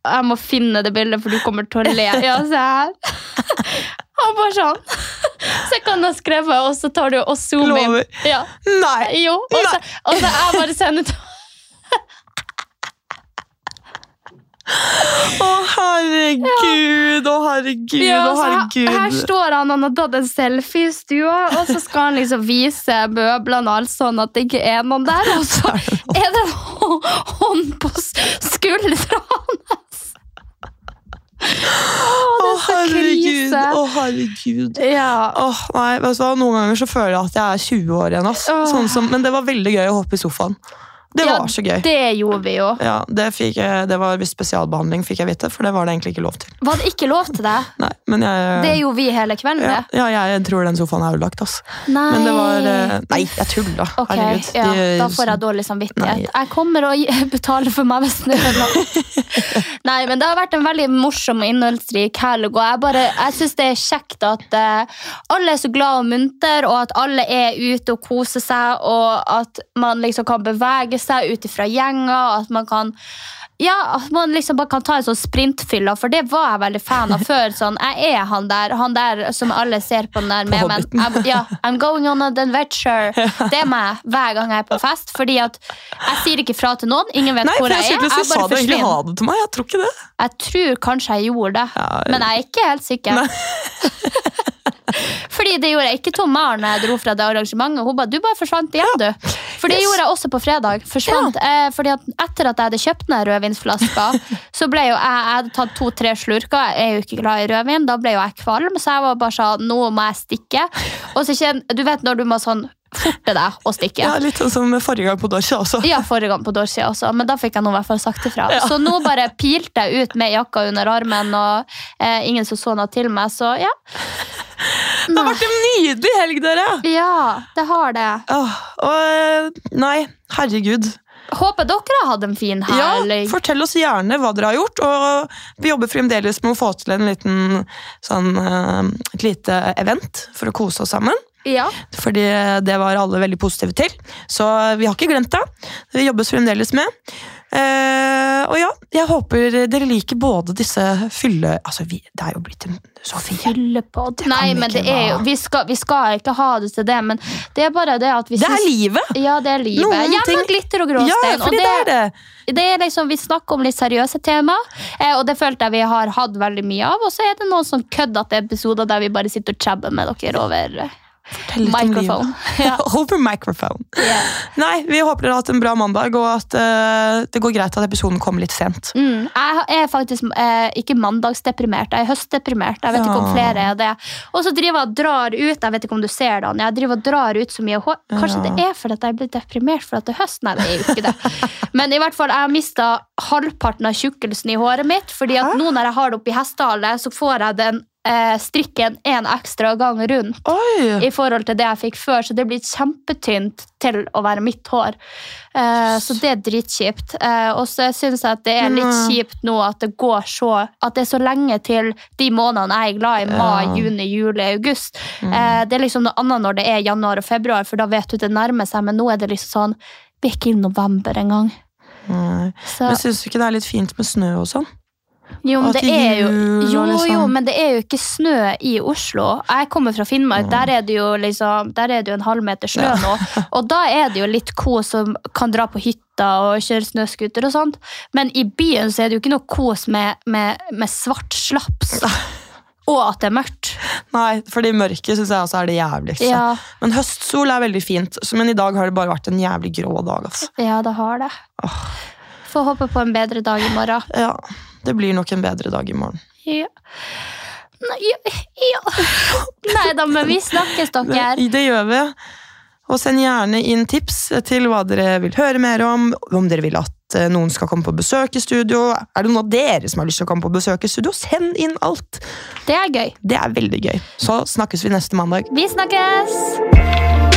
[0.08, 2.10] Jeg må finne det bildet, for du kommer til å le.
[2.26, 2.94] Ja, se her.
[4.18, 4.80] Han bare sånn.
[5.68, 7.78] Så jeg kan ha skrevet, og så tar du og zoomer.
[7.78, 8.06] Lover.
[8.26, 8.42] Ja.
[8.66, 9.22] Nei.
[9.22, 9.78] Jo, og så,
[10.10, 11.27] og så jeg bare sender til
[14.68, 18.90] Å, herregud, å, herregud, ja, å, herregud.
[18.90, 22.20] her, her står han, han har tatt en selfie i stua, og så skal han
[22.20, 26.36] liksom vise møblene og alt sånn at det ikke er noen der, og så er
[26.36, 26.56] det en
[27.40, 30.04] hånd på skuldra hans.
[31.38, 34.82] Å, herregud, å, herregud.
[34.82, 35.12] Ja.
[35.38, 35.94] Åh, nei?
[36.02, 38.30] Noen ganger så føler jeg at jeg er 20 år igjen.
[38.34, 38.44] Ass.
[38.74, 40.58] Sånn som, men det var veldig gøy å hoppe i sofaen.
[41.18, 41.82] Det Ja, var så gøy.
[41.84, 42.68] Det gjorde vi jo.
[42.84, 45.96] Ja, det, fikk jeg, det var visst spesialbehandling, fikk jeg vite, for det var det
[45.96, 46.54] egentlig ikke lov til.
[46.68, 47.56] Var det ikke lov til det?
[47.84, 49.98] Nei, men jeg, Det gjorde vi hele kvelden, ja, det.
[50.00, 51.42] ja, jeg tror den sofaen er ødelagt.
[51.48, 51.58] Ass.
[51.88, 52.06] Nei.
[52.14, 53.88] Men det var eh, Nei, jeg tulla.
[54.04, 54.52] Ok, Herregud.
[54.56, 56.24] ja, De- Da får jeg dårlig samvittighet.
[56.24, 56.30] Nei.
[56.34, 58.86] Jeg kommer og betaler for meg hvis det er noe.
[59.90, 62.52] Nei, men det har vært en veldig morsom og innholdsrik helg.
[62.54, 65.02] Og jeg, bare- jeg syns det er kjekt at uh,
[65.34, 69.24] alle er så glad og munter, og at alle er ute og koser seg, og
[69.40, 72.94] at man liksom kan bevege seg ut ifra gjenger, at man kan
[73.60, 76.82] ja, at man liksom bare kan ta en sånn sprintfylla, for det var jeg veldig
[76.86, 77.56] fan av før.
[77.58, 80.86] Sånn, jeg er han der, han der som alle ser på den der med men
[81.02, 83.10] I'm, ja, I'm going on an adventure.
[83.52, 85.14] Det er meg hver gang jeg er på fest.
[85.18, 87.10] Fordi at jeg sier ikke fra til noen.
[87.18, 88.06] Ingen vet Nei, hvor jeg jeg er.
[88.06, 89.42] Jeg bare sa du egentlig ha det til meg?
[89.42, 89.92] Jeg tror ikke det.
[90.22, 93.24] Jeg tror kanskje jeg gjorde det, Ja, men jeg er ikke helt sikker.
[95.36, 97.84] Fordi det gjorde jeg ikke til Maren jeg dro fra det arrangementet.
[97.84, 99.10] Hun bare 'du bare forsvant igjen', du.
[99.58, 99.84] For det Yes.
[99.84, 100.86] gjorde jeg også på fredag.
[100.88, 104.06] Forsvant, eh, fordi at Etter at jeg hadde kjøpt den rødvinsflaska,
[104.60, 106.58] så ble jo jeg, jeg hadde tatt to-tre slurker.
[106.72, 107.86] Jeg er jo ikke glad i rødvin.
[107.86, 110.66] Da ble jo jeg kvalm, så jeg var bare sånn 'nå må jeg stikke'.
[111.16, 114.00] Og så kjenn, Du vet når du må sånn forte deg og stikke.
[114.00, 115.84] Ja, Litt sånn som forrige gang på Dorsia også.
[115.86, 118.24] Ja, forrige gang på Dorsia også, men da fikk jeg nå i hvert fall sagt
[118.26, 118.50] ifra.
[118.50, 118.62] Ja.
[118.62, 121.66] Så nå bare pilte jeg ut med jakka under armen, og
[122.00, 123.70] eh, ingen som så noe til meg, så ja.
[125.08, 126.68] Det har vært en nydelig helg, dere!
[126.90, 128.08] Ja, det har det.
[128.34, 129.98] Åh, og, eh, nei,
[130.38, 130.90] herregud.
[131.38, 133.28] Håper dere har hatt en fin Ja, helg.
[133.32, 134.80] Fortell oss gjerne hva dere har gjort.
[134.80, 137.66] Og vi jobber fremdeles med å få til en liten
[138.06, 141.16] sånn, eh, et lite event for å kose oss sammen.
[141.48, 141.70] Ja.
[141.96, 142.24] Fordi
[142.64, 143.92] det var alle veldig positive til.
[144.28, 144.44] Så
[144.80, 145.44] vi har ikke glemt det.
[145.94, 146.88] Det jobbes fremdeles med.
[147.52, 150.84] Eh, og ja, jeg håper dere liker både disse
[151.16, 151.54] fylle...
[151.64, 152.76] Altså, vi, det er jo blitt en
[153.08, 153.38] Sofie.
[153.40, 154.26] Fyllepod.
[154.28, 157.22] Nei, men det er jo vi skal, vi skal ikke ha det til det, men
[157.56, 159.14] det er bare det at vi Det er synes, livet!
[159.16, 159.86] Ja, det er livet.
[159.86, 162.56] Noen Gjerne ting- glitter og Ja, fordi og det er det.
[162.60, 164.58] det er liksom, Vi snakker om litt seriøse tema,
[165.00, 167.00] eh, og det følte jeg vi har hatt veldig mye av.
[167.08, 170.12] Og så er det noen sånn køddete episoder der vi bare sitter og chabber med
[170.20, 170.82] dere over
[171.78, 172.34] microphone.
[172.62, 172.76] Ja.
[172.96, 173.84] Over microphone.
[173.98, 174.24] Yeah.
[174.56, 177.78] Nei, vi håper dere har hatt en bra mandag, og at uh, det går greit
[177.78, 178.92] at episoden kommer litt sent.
[178.98, 182.82] Mm, jeg er faktisk uh, ikke mandagsdeprimert, jeg er høstdeprimert.
[182.84, 183.92] Jeg vet ikke om flere er det.
[184.34, 186.78] Og så driver jeg og drar ut, jeg vet ikke om du ser det, jeg
[186.80, 188.00] driver og drar ut så mye hår.
[188.14, 188.44] Kanskje Ja.
[188.48, 190.44] det er fordi jeg blir deprimert for at det er høst?
[190.46, 191.52] Nei, det er jo ikke det.
[191.78, 192.88] Men i hvert fall, jeg har mista
[193.30, 196.96] halvparten av tjukkelsen i håret mitt, fordi at nå når jeg har det oppi hestehale,
[197.02, 201.06] så får jeg den eh, strikken en ekstra gang rundt Oi!
[201.06, 204.68] i forhold til det jeg fikk før, så det blir kjempetynt til å være mitt
[204.72, 204.96] hår.
[205.58, 207.18] Eh, så det er dritkjipt.
[207.22, 210.52] Eh, og så syns jeg at det er litt kjipt nå at det går så
[210.64, 213.30] At det er så lenge til de månedene jeg er glad i.
[213.38, 213.76] Mai, Ja.
[213.76, 214.98] juni, juli, august.
[215.22, 215.34] Mm.
[215.34, 218.08] Eh, det er liksom noe annet når det er januar og februar, for da vet
[218.10, 219.80] du det nærmer seg, men nå er det liksom sånn
[220.22, 221.52] Vi er ikke i november engang.
[222.08, 222.54] Men
[222.98, 224.66] syns du ikke det er litt fint med snø og sånn?
[225.48, 226.30] Jo, men det er jo,
[226.68, 229.28] jo, jo, men det er jo ikke snø i Oslo.
[229.48, 230.50] Jeg kommer fra Finnmark.
[230.52, 233.14] Der er det jo liksom, der er det jo en halvmeter snø nå.
[233.58, 237.48] Og da er det jo litt kos som kan dra på hytta og kjøre snøscooter
[237.48, 237.80] og sånt.
[238.18, 242.00] Men i byen så er det jo ikke noe kos med, med, med svart slaps.
[242.88, 243.74] Og at det er mørkt.
[244.16, 246.30] Nei, for i mørket syns jeg også er det jævligste.
[246.32, 246.46] Ja,
[246.82, 250.00] Men høstsol er veldig fint, men i dag har det bare vært en jævlig grå
[250.08, 250.30] dag.
[250.32, 250.48] Altså.
[250.62, 251.32] ja det har det.
[252.48, 254.08] Får håpe på en bedre dag i morgen.
[254.16, 254.32] Ja,
[254.88, 256.20] det blir nok en bedre dag i morgen.
[256.48, 256.70] Ja.
[257.78, 258.34] Nei, ja,
[258.72, 258.82] ja.
[259.76, 261.36] Nei da, men vi snakkes, dere.
[261.38, 262.02] Det, det gjør vi.
[262.88, 266.14] Og send gjerne inn tips til hva dere vil høre mer om.
[266.32, 268.90] Om dere vil at eh, noen skal komme på besøk i studio.
[268.96, 271.12] Er det noen av dere som har lyst til å komme på besøk i studio?
[271.16, 272.22] Send inn alt!
[272.68, 273.12] Det er gøy.
[273.20, 274.00] Det er veldig gøy.
[274.24, 275.52] Så snakkes vi neste mandag.
[275.52, 277.37] Vi snakkes!